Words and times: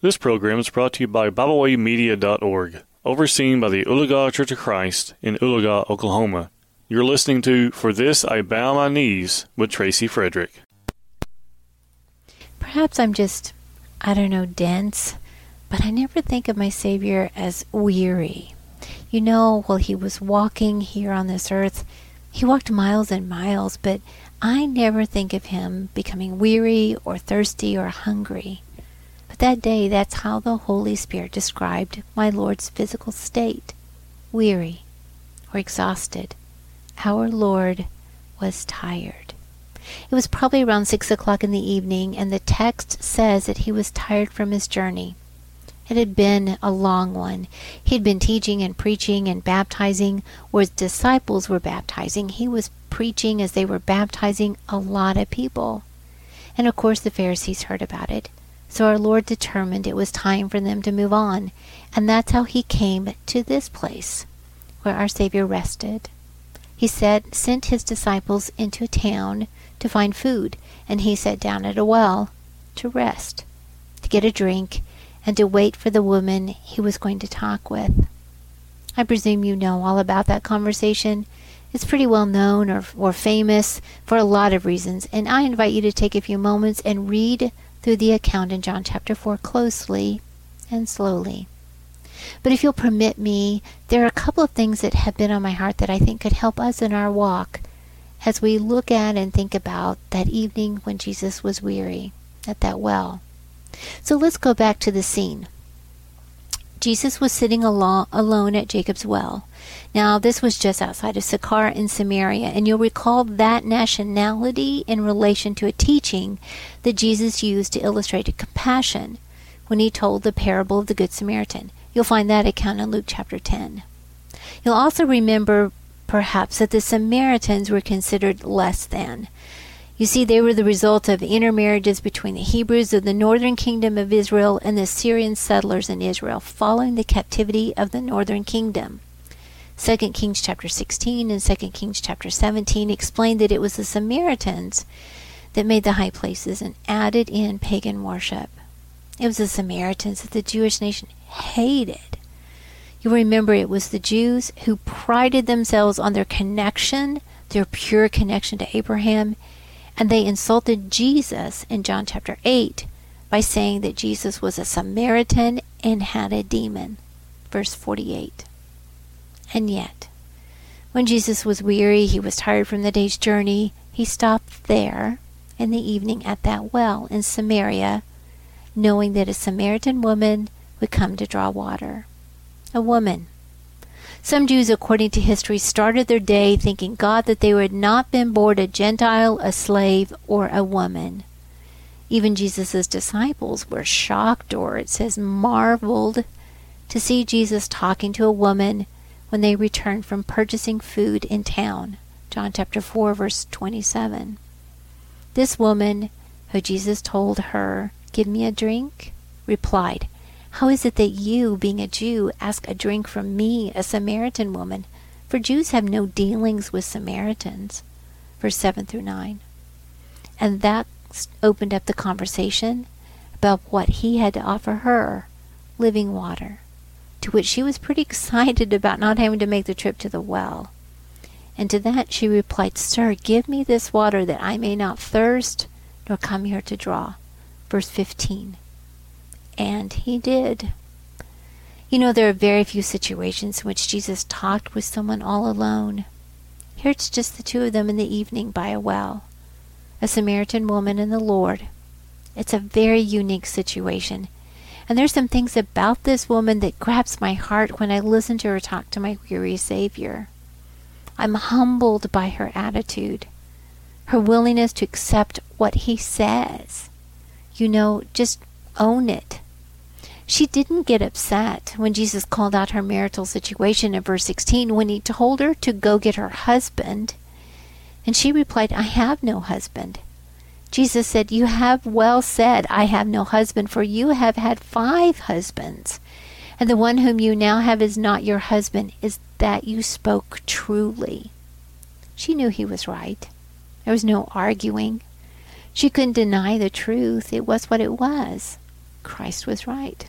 This 0.00 0.16
program 0.16 0.60
is 0.60 0.70
brought 0.70 0.92
to 0.92 1.00
you 1.02 1.08
by 1.08 1.28
BibleWayMedia.org, 1.28 2.84
overseen 3.04 3.58
by 3.58 3.68
the 3.68 3.84
Oologah 3.84 4.32
Church 4.32 4.52
of 4.52 4.58
Christ 4.58 5.14
in 5.22 5.34
Oologah, 5.38 5.90
Oklahoma. 5.90 6.52
You're 6.88 7.04
listening 7.04 7.42
to 7.42 7.72
For 7.72 7.92
This 7.92 8.24
I 8.24 8.42
Bow 8.42 8.74
My 8.74 8.86
Knees 8.86 9.46
with 9.56 9.70
Tracy 9.70 10.06
Frederick. 10.06 10.52
Perhaps 12.60 13.00
I'm 13.00 13.12
just, 13.12 13.52
I 14.00 14.14
don't 14.14 14.30
know, 14.30 14.46
dense, 14.46 15.16
but 15.68 15.84
I 15.84 15.90
never 15.90 16.20
think 16.20 16.46
of 16.46 16.56
my 16.56 16.68
Savior 16.68 17.30
as 17.34 17.66
weary. 17.72 18.54
You 19.10 19.20
know, 19.20 19.64
while 19.66 19.78
he 19.78 19.96
was 19.96 20.20
walking 20.20 20.80
here 20.80 21.10
on 21.10 21.26
this 21.26 21.50
earth, 21.50 21.84
he 22.30 22.44
walked 22.44 22.70
miles 22.70 23.10
and 23.10 23.28
miles, 23.28 23.76
but 23.76 24.00
I 24.40 24.64
never 24.64 25.04
think 25.04 25.32
of 25.32 25.46
him 25.46 25.88
becoming 25.92 26.38
weary 26.38 26.96
or 27.04 27.18
thirsty 27.18 27.76
or 27.76 27.88
hungry. 27.88 28.62
That 29.38 29.62
day, 29.62 29.88
that's 29.88 30.14
how 30.14 30.40
the 30.40 30.56
Holy 30.56 30.96
Spirit 30.96 31.30
described 31.30 32.02
my 32.16 32.28
Lord's 32.28 32.70
physical 32.70 33.12
state 33.12 33.72
weary 34.32 34.82
or 35.54 35.60
exhausted. 35.60 36.34
Our 37.04 37.28
Lord 37.28 37.86
was 38.40 38.64
tired. 38.64 39.34
It 40.10 40.14
was 40.14 40.26
probably 40.26 40.64
around 40.64 40.86
six 40.86 41.08
o'clock 41.10 41.44
in 41.44 41.52
the 41.52 41.70
evening, 41.72 42.16
and 42.16 42.32
the 42.32 42.40
text 42.40 43.00
says 43.00 43.46
that 43.46 43.58
he 43.58 43.70
was 43.70 43.92
tired 43.92 44.32
from 44.32 44.50
his 44.50 44.66
journey. 44.66 45.14
It 45.88 45.96
had 45.96 46.16
been 46.16 46.58
a 46.60 46.72
long 46.72 47.14
one. 47.14 47.46
He 47.82 47.94
had 47.94 48.02
been 48.02 48.18
teaching 48.18 48.60
and 48.60 48.76
preaching 48.76 49.28
and 49.28 49.44
baptizing, 49.44 50.24
where 50.50 50.62
his 50.62 50.70
disciples 50.70 51.48
were 51.48 51.60
baptizing. 51.60 52.28
He 52.28 52.48
was 52.48 52.70
preaching 52.90 53.40
as 53.40 53.52
they 53.52 53.64
were 53.64 53.78
baptizing 53.78 54.56
a 54.68 54.78
lot 54.78 55.16
of 55.16 55.30
people. 55.30 55.84
And 56.58 56.66
of 56.66 56.74
course, 56.74 56.98
the 56.98 57.10
Pharisees 57.10 57.62
heard 57.62 57.82
about 57.82 58.10
it. 58.10 58.28
So 58.68 58.86
our 58.86 58.98
Lord 58.98 59.26
determined 59.26 59.86
it 59.86 59.96
was 59.96 60.12
time 60.12 60.48
for 60.48 60.60
them 60.60 60.82
to 60.82 60.92
move 60.92 61.12
on. 61.12 61.52
And 61.94 62.08
that's 62.08 62.32
how 62.32 62.44
he 62.44 62.62
came 62.62 63.14
to 63.26 63.42
this 63.42 63.68
place 63.68 64.26
where 64.82 64.94
our 64.94 65.08
Savior 65.08 65.46
rested. 65.46 66.08
He 66.76 66.86
said, 66.86 67.34
sent 67.34 67.66
his 67.66 67.82
disciples 67.82 68.52
into 68.56 68.84
a 68.84 68.88
town 68.88 69.48
to 69.80 69.88
find 69.88 70.14
food, 70.14 70.56
and 70.88 71.00
he 71.00 71.16
sat 71.16 71.40
down 71.40 71.64
at 71.64 71.78
a 71.78 71.84
well 71.84 72.30
to 72.76 72.88
rest, 72.88 73.44
to 74.02 74.08
get 74.08 74.24
a 74.24 74.30
drink, 74.30 74.82
and 75.26 75.36
to 75.36 75.46
wait 75.46 75.74
for 75.74 75.90
the 75.90 76.02
woman 76.02 76.48
he 76.48 76.80
was 76.80 76.96
going 76.96 77.18
to 77.18 77.28
talk 77.28 77.68
with. 77.68 78.06
I 78.96 79.02
presume 79.04 79.44
you 79.44 79.56
know 79.56 79.82
all 79.82 79.98
about 79.98 80.26
that 80.26 80.42
conversation. 80.42 81.26
It's 81.72 81.84
pretty 81.84 82.06
well 82.06 82.26
known 82.26 82.70
or, 82.70 82.84
or 82.96 83.12
famous 83.12 83.80
for 84.06 84.16
a 84.16 84.24
lot 84.24 84.52
of 84.52 84.64
reasons, 84.64 85.08
and 85.12 85.28
I 85.28 85.42
invite 85.42 85.72
you 85.72 85.82
to 85.82 85.92
take 85.92 86.14
a 86.14 86.20
few 86.20 86.38
moments 86.38 86.80
and 86.84 87.10
read 87.10 87.50
through 87.88 87.96
the 87.96 88.12
account 88.12 88.52
in 88.52 88.60
John 88.60 88.84
chapter 88.84 89.14
4 89.14 89.38
closely 89.38 90.20
and 90.70 90.86
slowly. 90.86 91.48
But 92.42 92.52
if 92.52 92.62
you'll 92.62 92.74
permit 92.74 93.16
me, 93.16 93.62
there 93.88 94.02
are 94.02 94.08
a 94.08 94.10
couple 94.10 94.44
of 94.44 94.50
things 94.50 94.82
that 94.82 94.92
have 94.92 95.16
been 95.16 95.30
on 95.30 95.40
my 95.40 95.52
heart 95.52 95.78
that 95.78 95.88
I 95.88 95.98
think 95.98 96.20
could 96.20 96.34
help 96.34 96.60
us 96.60 96.82
in 96.82 96.92
our 96.92 97.10
walk 97.10 97.60
as 98.26 98.42
we 98.42 98.58
look 98.58 98.90
at 98.90 99.16
and 99.16 99.32
think 99.32 99.54
about 99.54 99.96
that 100.10 100.28
evening 100.28 100.82
when 100.84 100.98
Jesus 100.98 101.42
was 101.42 101.62
weary 101.62 102.12
at 102.46 102.60
that 102.60 102.78
well. 102.78 103.22
So 104.02 104.18
let's 104.18 104.36
go 104.36 104.52
back 104.52 104.78
to 104.80 104.92
the 104.92 105.02
scene. 105.02 105.48
Jesus 106.80 107.20
was 107.20 107.32
sitting 107.32 107.64
alone 107.64 108.54
at 108.54 108.68
Jacob's 108.68 109.04
well. 109.06 109.48
Now, 109.94 110.18
this 110.18 110.42
was 110.42 110.58
just 110.58 110.82
outside 110.82 111.16
of 111.16 111.24
Sychar 111.24 111.68
in 111.68 111.88
Samaria, 111.88 112.48
and 112.48 112.68
you'll 112.68 112.78
recall 112.78 113.24
that 113.24 113.64
nationality 113.64 114.84
in 114.86 115.00
relation 115.00 115.54
to 115.56 115.66
a 115.66 115.72
teaching 115.72 116.38
that 116.82 116.96
Jesus 116.96 117.42
used 117.42 117.72
to 117.72 117.80
illustrate 117.80 118.36
compassion 118.36 119.18
when 119.66 119.78
he 119.78 119.90
told 119.90 120.22
the 120.22 120.32
parable 120.32 120.78
of 120.78 120.86
the 120.86 120.94
Good 120.94 121.12
Samaritan. 121.12 121.70
You'll 121.92 122.04
find 122.04 122.28
that 122.30 122.46
account 122.46 122.80
in 122.80 122.90
Luke 122.90 123.04
chapter 123.06 123.38
10. 123.38 123.82
You'll 124.64 124.74
also 124.74 125.04
remember, 125.04 125.72
perhaps, 126.06 126.58
that 126.58 126.70
the 126.70 126.80
Samaritans 126.80 127.70
were 127.70 127.80
considered 127.80 128.44
less 128.44 128.86
than. 128.86 129.28
You 129.98 130.06
see, 130.06 130.24
they 130.24 130.40
were 130.40 130.54
the 130.54 130.62
result 130.62 131.08
of 131.08 131.24
intermarriages 131.24 131.98
between 131.98 132.36
the 132.36 132.40
Hebrews 132.40 132.92
of 132.92 133.02
the 133.02 133.12
northern 133.12 133.56
kingdom 133.56 133.98
of 133.98 134.12
Israel 134.12 134.60
and 134.62 134.78
the 134.78 134.86
Syrian 134.86 135.34
settlers 135.34 135.90
in 135.90 136.00
Israel 136.00 136.38
following 136.38 136.94
the 136.94 137.02
captivity 137.02 137.76
of 137.76 137.90
the 137.90 138.00
northern 138.00 138.44
kingdom. 138.44 139.00
2 139.76 139.96
Kings 140.12 140.40
chapter 140.40 140.68
16 140.68 141.32
and 141.32 141.42
2 141.42 141.70
Kings 141.70 142.00
chapter 142.00 142.30
17 142.30 142.90
explain 142.90 143.38
that 143.38 143.50
it 143.50 143.60
was 143.60 143.74
the 143.74 143.84
Samaritans 143.84 144.86
that 145.54 145.66
made 145.66 145.82
the 145.82 145.92
high 145.92 146.10
places 146.10 146.62
and 146.62 146.76
added 146.86 147.28
in 147.28 147.58
pagan 147.58 148.04
worship. 148.04 148.50
It 149.18 149.26
was 149.26 149.38
the 149.38 149.48
Samaritans 149.48 150.22
that 150.22 150.30
the 150.30 150.42
Jewish 150.42 150.80
nation 150.80 151.08
hated. 151.26 152.18
You 153.02 153.10
remember 153.10 153.52
it 153.52 153.68
was 153.68 153.88
the 153.88 153.98
Jews 153.98 154.52
who 154.64 154.76
prided 154.76 155.46
themselves 155.46 155.98
on 155.98 156.12
their 156.12 156.24
connection, 156.24 157.20
their 157.48 157.64
pure 157.64 158.08
connection 158.08 158.58
to 158.58 158.76
Abraham, 158.76 159.34
and 159.98 160.08
they 160.08 160.24
insulted 160.24 160.92
Jesus 160.92 161.66
in 161.68 161.82
John 161.82 162.06
chapter 162.06 162.38
8 162.44 162.86
by 163.28 163.40
saying 163.40 163.80
that 163.80 163.96
Jesus 163.96 164.40
was 164.40 164.56
a 164.56 164.64
Samaritan 164.64 165.60
and 165.82 166.02
had 166.02 166.32
a 166.32 166.44
demon. 166.44 166.98
Verse 167.50 167.74
48. 167.74 168.44
And 169.52 169.68
yet, 169.68 170.08
when 170.92 171.04
Jesus 171.04 171.44
was 171.44 171.62
weary, 171.62 172.06
he 172.06 172.20
was 172.20 172.36
tired 172.36 172.68
from 172.68 172.82
the 172.82 172.92
day's 172.92 173.18
journey, 173.18 173.72
he 173.92 174.04
stopped 174.04 174.64
there 174.64 175.18
in 175.58 175.70
the 175.70 175.90
evening 175.90 176.24
at 176.24 176.44
that 176.44 176.72
well 176.72 177.08
in 177.10 177.24
Samaria, 177.24 178.04
knowing 178.76 179.14
that 179.14 179.28
a 179.28 179.34
Samaritan 179.34 180.00
woman 180.00 180.48
would 180.80 180.92
come 180.92 181.16
to 181.16 181.26
draw 181.26 181.50
water. 181.50 182.06
A 182.72 182.80
woman 182.80 183.26
some 184.22 184.46
Jews, 184.46 184.68
according 184.68 185.10
to 185.10 185.20
history, 185.20 185.58
started 185.58 186.06
their 186.06 186.18
day 186.18 186.56
thanking 186.56 186.94
God 186.94 187.24
that 187.24 187.40
they 187.40 187.50
had 187.50 187.72
not 187.72 188.10
been 188.10 188.32
born 188.32 188.58
a 188.58 188.66
Gentile, 188.66 189.38
a 189.38 189.52
slave, 189.52 190.12
or 190.26 190.48
a 190.48 190.62
woman. 190.62 191.24
Even 192.10 192.34
Jesus' 192.34 192.86
disciples 192.86 193.70
were 193.70 193.84
shocked, 193.84 194.54
or 194.54 194.76
it 194.76 194.88
says 194.88 195.18
marveled, 195.18 196.24
to 196.88 197.00
see 197.00 197.24
Jesus 197.24 197.68
talking 197.68 198.12
to 198.14 198.24
a 198.24 198.32
woman 198.32 198.86
when 199.28 199.40
they 199.40 199.56
returned 199.56 200.06
from 200.06 200.24
purchasing 200.24 200.80
food 200.80 201.24
in 201.26 201.44
town. 201.44 201.98
John 202.30 202.52
chapter 202.52 202.80
4, 202.80 203.14
verse 203.14 203.46
27. 203.50 204.38
This 205.34 205.58
woman, 205.58 206.10
who 206.50 206.60
Jesus 206.60 207.02
told 207.02 207.38
her, 207.38 207.92
Give 208.12 208.26
me 208.26 208.44
a 208.44 208.52
drink, 208.52 209.12
replied, 209.46 210.08
how 210.52 210.68
is 210.68 210.84
it 210.84 210.96
that 210.96 211.08
you, 211.08 211.56
being 211.56 211.80
a 211.80 211.86
Jew, 211.86 212.30
ask 212.40 212.66
a 212.66 212.74
drink 212.74 213.06
from 213.06 213.36
me, 213.36 213.72
a 213.74 213.82
Samaritan 213.82 214.52
woman? 214.52 214.84
For 215.28 215.38
Jews 215.38 215.70
have 215.70 215.84
no 215.84 216.06
dealings 216.06 216.72
with 216.72 216.84
Samaritans. 216.84 217.82
Verse 218.40 218.56
7 218.56 218.86
through 218.86 219.02
9. 219.02 219.40
And 220.40 220.60
that 220.62 220.86
opened 221.42 221.74
up 221.74 221.86
the 221.86 221.94
conversation 221.94 222.86
about 223.34 223.60
what 223.70 223.88
he 223.88 224.18
had 224.18 224.34
to 224.34 224.40
offer 224.40 224.76
her 224.76 225.28
living 225.78 226.12
water, 226.12 226.60
to 227.20 227.30
which 227.30 227.46
she 227.46 227.62
was 227.62 227.78
pretty 227.78 228.02
excited 228.08 228.72
about 228.72 228.98
not 228.98 229.18
having 229.18 229.38
to 229.38 229.46
make 229.46 229.66
the 229.66 229.74
trip 229.74 229.98
to 229.98 230.08
the 230.08 230.20
well. 230.20 230.70
And 231.56 231.68
to 231.70 231.78
that 231.80 232.12
she 232.12 232.28
replied, 232.28 232.78
Sir, 232.78 233.14
give 233.14 233.48
me 233.48 233.64
this 233.64 233.92
water 233.92 234.24
that 234.24 234.42
I 234.42 234.56
may 234.58 234.76
not 234.76 234.98
thirst 234.98 235.66
nor 236.08 236.16
come 236.16 236.44
here 236.44 236.62
to 236.62 236.76
draw. 236.76 237.14
Verse 237.68 237.90
15. 237.90 238.56
And 239.58 239.92
he 239.92 240.18
did. 240.18 240.72
You 241.90 241.98
know, 241.98 242.12
there 242.12 242.28
are 242.28 242.34
very 242.34 242.64
few 242.64 242.80
situations 242.80 243.60
in 243.60 243.66
which 243.66 243.88
Jesus 243.88 244.24
talked 244.24 244.74
with 244.74 244.84
someone 244.84 245.20
all 245.20 245.50
alone. 245.50 246.06
Here 246.76 246.92
it's 246.92 247.10
just 247.10 247.36
the 247.36 247.42
two 247.42 247.64
of 247.64 247.72
them 247.72 247.90
in 247.90 247.96
the 247.96 248.14
evening 248.14 248.52
by 248.52 248.68
a 248.68 248.80
well 248.80 249.24
a 250.00 250.08
Samaritan 250.08 250.66
woman 250.66 250.98
and 250.98 251.10
the 251.12 251.18
Lord. 251.18 251.66
It's 252.36 252.54
a 252.54 252.58
very 252.58 253.00
unique 253.00 253.46
situation. 253.46 254.28
And 254.88 254.96
there's 254.96 255.12
some 255.12 255.28
things 255.28 255.56
about 255.56 256.04
this 256.04 256.28
woman 256.28 256.60
that 256.60 256.78
grabs 256.78 257.20
my 257.20 257.34
heart 257.34 257.80
when 257.80 257.90
I 257.90 258.00
listen 258.00 258.38
to 258.38 258.48
her 258.48 258.60
talk 258.60 258.90
to 258.90 259.00
my 259.00 259.18
weary 259.28 259.56
Savior. 259.56 260.28
I'm 261.18 261.34
humbled 261.34 262.12
by 262.12 262.28
her 262.28 262.52
attitude, 262.54 263.26
her 264.06 264.20
willingness 264.20 264.72
to 264.74 264.84
accept 264.84 265.40
what 265.56 265.74
he 265.74 265.96
says. 265.96 266.90
You 267.56 267.68
know, 267.68 268.02
just 268.14 268.40
own 268.78 269.10
it. 269.10 269.40
She 270.30 270.46
didn't 270.46 270.86
get 270.86 271.00
upset 271.00 271.72
when 271.78 271.94
Jesus 271.94 272.26
called 272.26 272.54
out 272.54 272.70
her 272.70 272.82
marital 272.82 273.24
situation 273.24 273.94
in 273.94 274.02
verse 274.02 274.24
16 274.24 274.74
when 274.74 274.90
he 274.90 275.00
told 275.00 275.40
her 275.40 275.54
to 275.54 275.72
go 275.72 275.98
get 275.98 276.16
her 276.16 276.28
husband. 276.28 277.14
And 278.06 278.14
she 278.14 278.30
replied, 278.30 278.70
I 278.70 278.82
have 278.82 279.22
no 279.22 279.40
husband. 279.40 280.00
Jesus 280.70 281.06
said, 281.06 281.32
You 281.32 281.46
have 281.46 281.86
well 281.86 282.20
said, 282.20 282.66
I 282.68 282.84
have 282.84 283.06
no 283.06 283.24
husband, 283.24 283.70
for 283.70 283.82
you 283.82 284.10
have 284.10 284.36
had 284.36 284.60
five 284.60 285.20
husbands. 285.20 285.98
And 286.60 286.68
the 286.68 286.76
one 286.76 286.98
whom 286.98 287.20
you 287.20 287.34
now 287.34 287.60
have 287.60 287.80
is 287.80 287.96
not 287.96 288.22
your 288.22 288.38
husband. 288.38 288.92
Is 289.00 289.18
that 289.38 289.64
you 289.64 289.82
spoke 289.82 290.42
truly? 290.44 291.30
She 292.14 292.34
knew 292.34 292.50
he 292.50 292.66
was 292.66 292.86
right. 292.86 293.26
There 293.86 293.92
was 293.92 294.04
no 294.04 294.28
arguing. 294.32 295.00
She 295.72 295.88
couldn't 295.88 296.12
deny 296.12 296.58
the 296.58 296.68
truth. 296.68 297.32
It 297.32 297.46
was 297.46 297.70
what 297.70 297.80
it 297.80 297.92
was. 297.92 298.58
Christ 299.02 299.46
was 299.46 299.66
right. 299.66 300.06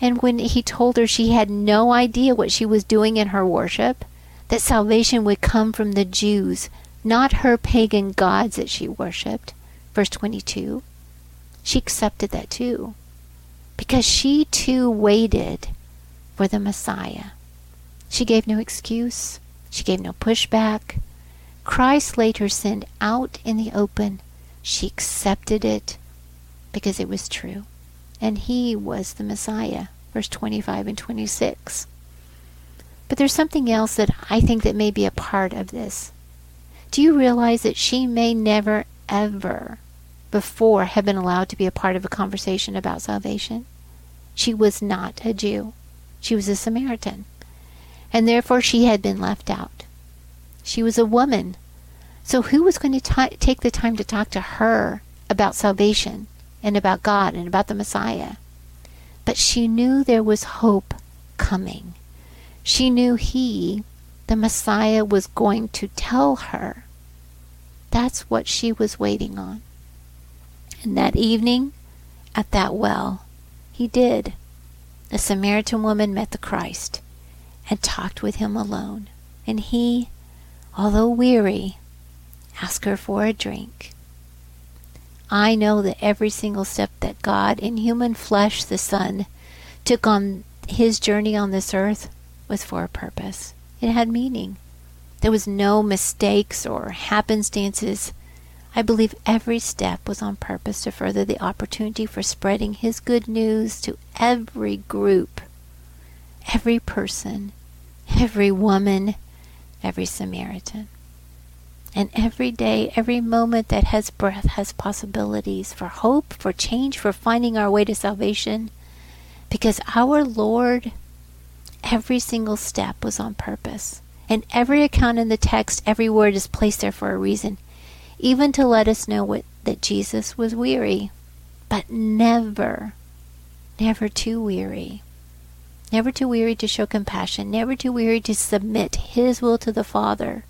And 0.00 0.22
when 0.22 0.38
he 0.38 0.62
told 0.62 0.96
her 0.96 1.06
she 1.06 1.32
had 1.32 1.50
no 1.50 1.92
idea 1.92 2.34
what 2.34 2.52
she 2.52 2.64
was 2.64 2.84
doing 2.84 3.16
in 3.16 3.28
her 3.28 3.46
worship, 3.46 4.04
that 4.48 4.62
salvation 4.62 5.24
would 5.24 5.40
come 5.40 5.72
from 5.72 5.92
the 5.92 6.04
Jews, 6.04 6.70
not 7.04 7.44
her 7.44 7.56
pagan 7.56 8.12
gods 8.12 8.56
that 8.56 8.70
she 8.70 8.88
worshiped, 8.88 9.54
verse 9.94 10.08
22, 10.08 10.82
she 11.62 11.78
accepted 11.78 12.30
that 12.30 12.50
too. 12.50 12.94
Because 13.76 14.04
she 14.04 14.46
too 14.46 14.90
waited 14.90 15.68
for 16.36 16.48
the 16.48 16.58
Messiah. 16.58 17.32
She 18.08 18.24
gave 18.24 18.46
no 18.46 18.58
excuse, 18.58 19.38
she 19.70 19.84
gave 19.84 20.00
no 20.00 20.14
pushback. 20.14 21.00
Christ 21.64 22.18
laid 22.18 22.38
her 22.38 22.48
sin 22.48 22.84
out 23.00 23.38
in 23.44 23.56
the 23.56 23.70
open. 23.72 24.20
She 24.62 24.86
accepted 24.86 25.64
it 25.64 25.96
because 26.72 26.98
it 26.98 27.08
was 27.08 27.28
true. 27.28 27.64
And 28.20 28.38
he 28.38 28.76
was 28.76 29.14
the 29.14 29.24
Messiah. 29.24 29.86
Verse 30.12 30.28
25 30.28 30.86
and 30.88 30.98
26. 30.98 31.86
But 33.08 33.18
there's 33.18 33.32
something 33.32 33.70
else 33.70 33.96
that 33.96 34.10
I 34.28 34.40
think 34.40 34.62
that 34.62 34.76
may 34.76 34.90
be 34.90 35.04
a 35.04 35.10
part 35.10 35.52
of 35.52 35.70
this. 35.70 36.12
Do 36.90 37.02
you 37.02 37.16
realize 37.16 37.62
that 37.62 37.76
she 37.76 38.06
may 38.06 38.34
never, 38.34 38.84
ever 39.08 39.78
before 40.30 40.84
have 40.84 41.04
been 41.04 41.16
allowed 41.16 41.48
to 41.48 41.56
be 41.56 41.66
a 41.66 41.72
part 41.72 41.96
of 41.96 42.04
a 42.04 42.08
conversation 42.08 42.76
about 42.76 43.02
salvation? 43.02 43.66
She 44.34 44.54
was 44.54 44.80
not 44.80 45.24
a 45.24 45.32
Jew. 45.32 45.72
She 46.20 46.34
was 46.34 46.48
a 46.48 46.56
Samaritan. 46.56 47.24
And 48.12 48.26
therefore 48.26 48.60
she 48.60 48.84
had 48.84 49.02
been 49.02 49.20
left 49.20 49.50
out. 49.50 49.84
She 50.62 50.82
was 50.82 50.98
a 50.98 51.06
woman. 51.06 51.56
So 52.24 52.42
who 52.42 52.62
was 52.62 52.78
going 52.78 52.98
to 52.98 53.28
take 53.38 53.60
the 53.60 53.70
time 53.70 53.96
to 53.96 54.04
talk 54.04 54.30
to 54.30 54.40
her 54.40 55.02
about 55.28 55.54
salvation 55.54 56.26
and 56.62 56.76
about 56.76 57.02
God 57.02 57.34
and 57.34 57.46
about 57.46 57.68
the 57.68 57.74
Messiah? 57.74 58.34
But 59.24 59.36
she 59.36 59.68
knew 59.68 60.02
there 60.02 60.22
was 60.22 60.44
hope 60.44 60.94
coming. 61.36 61.94
She 62.62 62.90
knew 62.90 63.14
he, 63.14 63.84
the 64.26 64.36
Messiah, 64.36 65.04
was 65.04 65.26
going 65.26 65.68
to 65.68 65.88
tell 65.88 66.36
her. 66.36 66.84
That's 67.90 68.30
what 68.30 68.46
she 68.46 68.72
was 68.72 69.00
waiting 69.00 69.38
on. 69.38 69.62
And 70.82 70.96
that 70.96 71.16
evening, 71.16 71.72
at 72.34 72.50
that 72.52 72.74
well, 72.74 73.24
he 73.72 73.88
did. 73.88 74.34
The 75.10 75.18
Samaritan 75.18 75.82
woman 75.82 76.14
met 76.14 76.30
the 76.30 76.38
Christ 76.38 77.00
and 77.68 77.82
talked 77.82 78.22
with 78.22 78.36
him 78.36 78.56
alone. 78.56 79.08
And 79.46 79.60
he, 79.60 80.10
although 80.76 81.08
weary, 81.08 81.78
asked 82.62 82.84
her 82.84 82.96
for 82.96 83.24
a 83.24 83.32
drink. 83.32 83.92
I 85.30 85.54
know 85.54 85.80
that 85.82 85.98
every 86.02 86.30
single 86.30 86.64
step 86.64 86.90
that 87.00 87.22
God 87.22 87.60
in 87.60 87.76
human 87.76 88.14
flesh, 88.14 88.64
the 88.64 88.78
Son, 88.78 89.26
took 89.84 90.06
on 90.06 90.44
his 90.68 90.98
journey 90.98 91.36
on 91.36 91.50
this 91.52 91.72
earth 91.72 92.10
was 92.48 92.64
for 92.64 92.82
a 92.82 92.88
purpose. 92.88 93.54
It 93.80 93.90
had 93.90 94.08
meaning. 94.08 94.56
There 95.20 95.30
was 95.30 95.46
no 95.46 95.82
mistakes 95.82 96.66
or 96.66 96.90
happenstances. 96.90 98.12
I 98.74 98.82
believe 98.82 99.14
every 99.26 99.58
step 99.58 100.08
was 100.08 100.22
on 100.22 100.36
purpose 100.36 100.82
to 100.82 100.92
further 100.92 101.24
the 101.24 101.40
opportunity 101.42 102.06
for 102.06 102.22
spreading 102.22 102.74
his 102.74 103.00
good 103.00 103.28
news 103.28 103.80
to 103.82 103.98
every 104.18 104.78
group, 104.78 105.40
every 106.52 106.78
person, 106.78 107.52
every 108.18 108.50
woman, 108.50 109.14
every 109.82 110.06
Samaritan. 110.06 110.88
And 111.94 112.10
every 112.14 112.50
day, 112.52 112.92
every 112.94 113.20
moment 113.20 113.68
that 113.68 113.84
has 113.84 114.10
breath 114.10 114.46
has 114.50 114.72
possibilities 114.72 115.72
for 115.72 115.88
hope, 115.88 116.32
for 116.34 116.52
change, 116.52 116.98
for 116.98 117.12
finding 117.12 117.58
our 117.58 117.70
way 117.70 117.84
to 117.84 117.94
salvation. 117.94 118.70
Because 119.48 119.80
our 119.96 120.24
Lord, 120.24 120.92
every 121.82 122.20
single 122.20 122.56
step 122.56 123.02
was 123.04 123.18
on 123.18 123.34
purpose. 123.34 124.02
And 124.28 124.46
every 124.52 124.84
account 124.84 125.18
in 125.18 125.28
the 125.28 125.36
text, 125.36 125.82
every 125.84 126.08
word 126.08 126.34
is 126.34 126.46
placed 126.46 126.82
there 126.82 126.92
for 126.92 127.12
a 127.12 127.18
reason, 127.18 127.58
even 128.20 128.52
to 128.52 128.64
let 128.64 128.86
us 128.86 129.08
know 129.08 129.24
what, 129.24 129.44
that 129.64 129.82
Jesus 129.82 130.38
was 130.38 130.54
weary, 130.54 131.10
but 131.68 131.90
never, 131.90 132.92
never 133.80 134.08
too 134.08 134.40
weary. 134.40 135.02
Never 135.92 136.12
too 136.12 136.28
weary 136.28 136.54
to 136.54 136.68
show 136.68 136.86
compassion, 136.86 137.50
never 137.50 137.74
too 137.74 137.90
weary 137.90 138.20
to 138.20 138.34
submit 138.36 138.94
his 138.94 139.42
will 139.42 139.58
to 139.58 139.72
the 139.72 139.82
Father 139.82 140.44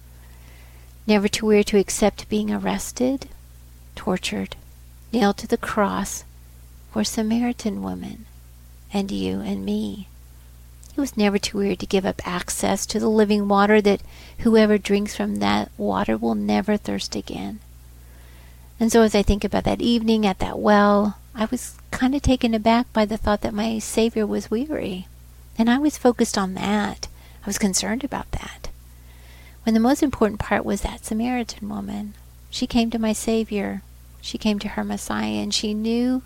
never 1.10 1.26
too 1.26 1.46
weary 1.46 1.64
to 1.64 1.76
accept 1.76 2.28
being 2.28 2.52
arrested, 2.52 3.28
tortured, 3.96 4.54
nailed 5.12 5.36
to 5.36 5.48
the 5.48 5.56
cross 5.56 6.22
for 6.92 7.02
Samaritan 7.02 7.82
woman 7.82 8.26
and 8.92 9.10
you 9.10 9.40
and 9.40 9.64
me. 9.64 10.06
He 10.94 11.00
was 11.00 11.16
never 11.16 11.36
too 11.36 11.58
weary 11.58 11.74
to 11.74 11.86
give 11.86 12.06
up 12.06 12.24
access 12.24 12.86
to 12.86 13.00
the 13.00 13.10
living 13.10 13.48
water 13.48 13.80
that 13.80 14.02
whoever 14.38 14.78
drinks 14.78 15.16
from 15.16 15.40
that 15.40 15.72
water 15.76 16.16
will 16.16 16.36
never 16.36 16.76
thirst 16.76 17.16
again. 17.16 17.58
And 18.78 18.92
so 18.92 19.02
as 19.02 19.16
I 19.16 19.24
think 19.24 19.42
about 19.42 19.64
that 19.64 19.82
evening 19.82 20.24
at 20.24 20.38
that 20.38 20.60
well, 20.60 21.18
I 21.34 21.46
was 21.46 21.74
kind 21.90 22.14
of 22.14 22.22
taken 22.22 22.54
aback 22.54 22.92
by 22.92 23.04
the 23.04 23.16
thought 23.16 23.40
that 23.40 23.52
my 23.52 23.80
Savior 23.80 24.28
was 24.28 24.48
weary. 24.48 25.08
And 25.58 25.68
I 25.68 25.78
was 25.78 25.98
focused 25.98 26.38
on 26.38 26.54
that. 26.54 27.08
I 27.42 27.46
was 27.46 27.58
concerned 27.58 28.04
about 28.04 28.30
that 28.30 28.69
when 29.64 29.74
the 29.74 29.80
most 29.80 30.02
important 30.02 30.40
part 30.40 30.64
was 30.64 30.80
that 30.82 31.04
Samaritan 31.04 31.68
woman. 31.68 32.14
She 32.50 32.66
came 32.66 32.90
to 32.90 32.98
my 32.98 33.12
Savior. 33.12 33.82
She 34.20 34.38
came 34.38 34.58
to 34.58 34.68
her 34.68 34.84
Messiah, 34.84 35.40
and 35.42 35.52
she 35.52 35.74
knew, 35.74 36.22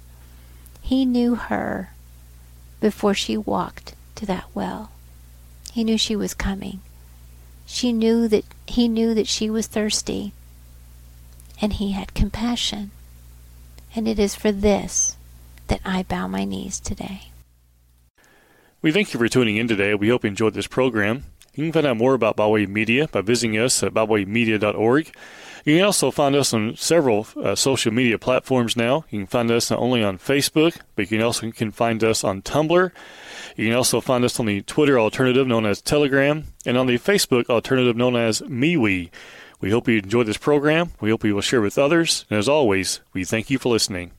he 0.81 1.05
knew 1.05 1.35
her 1.35 1.91
before 2.81 3.15
she 3.15 3.37
walked 3.37 3.95
to 4.17 4.27
that 4.27 4.45
well. 4.55 4.91
He 5.73 5.85
knew 5.85 5.99
she 5.99 6.17
was 6.17 6.35
coming. 6.35 6.81
She 7.67 7.93
knew 7.93 8.29
that 8.29 8.45
he 8.67 8.89
knew 8.89 9.15
that 9.15 9.27
she 9.27 9.49
was 9.51 9.67
thirsty, 9.67 10.33
and 11.61 11.73
he 11.73 11.93
had 11.93 12.15
compassion. 12.15 12.91
And 13.97 14.07
it 14.07 14.19
is 14.19 14.35
for 14.35 14.53
this 14.53 15.17
that 15.69 15.81
I 15.85 16.03
bow 16.03 16.27
my 16.29 16.45
knees 16.45 16.79
today. 16.79 17.31
We 18.83 18.93
thank 18.93 19.15
you 19.15 19.19
for 19.19 19.29
tuning 19.29 19.57
in 19.57 19.67
today. 19.67 19.95
We 19.95 20.11
hope 20.11 20.25
you 20.25 20.29
enjoyed 20.29 20.53
this 20.53 20.67
program. 20.67 21.25
You 21.55 21.65
can 21.65 21.73
find 21.73 21.87
out 21.87 21.97
more 21.97 22.15
about 22.15 22.37
BibleWay 22.37 22.69
Media 22.69 23.09
by 23.09 23.21
visiting 23.21 23.59
us 23.59 23.83
at 23.83 23.95
biblewaymedia.org. 23.95 25.15
You 25.65 25.77
can 25.77 25.85
also 25.85 26.11
find 26.11 26.37
us 26.37 26.53
on 26.53 26.77
several 26.77 27.27
uh, 27.43 27.55
social 27.55 27.93
media 27.93 28.19
platforms 28.19 28.77
now. 28.77 29.07
You 29.09 29.21
can 29.21 29.27
find 29.27 29.51
us 29.51 29.71
not 29.71 29.79
only 29.79 30.03
on 30.05 30.19
Facebook, 30.19 30.79
but 30.95 31.03
you 31.03 31.17
can 31.19 31.23
also 31.23 31.51
can 31.53 31.71
find 31.71 32.05
us 32.05 32.23
on 32.23 32.43
Tumblr. 32.43 32.91
You 33.57 33.67
can 33.69 33.75
also 33.75 34.01
find 34.01 34.25
us 34.25 34.39
on 34.39 34.47
the 34.47 34.61
Twitter 34.63 34.99
alternative 34.99 35.47
known 35.47 35.65
as 35.65 35.81
Telegram 35.81 36.45
and 36.67 36.77
on 36.77 36.87
the 36.87 36.99
Facebook 36.99 37.49
alternative 37.49 37.97
known 37.97 38.17
as 38.17 38.43
MeWe. 38.43 39.11
We 39.61 39.71
hope 39.71 39.89
you 39.89 39.99
enjoyed 39.99 40.27
this 40.27 40.37
program. 40.37 40.91
We 41.01 41.09
hope 41.09 41.25
you 41.25 41.35
will 41.35 41.41
share 41.41 41.63
with 41.63 41.79
others. 41.79 42.27
And 42.29 42.39
as 42.39 42.49
always, 42.49 43.01
we 43.15 43.25
thank 43.25 43.49
you 43.49 43.59
for 43.59 43.71
listening. 43.71 44.11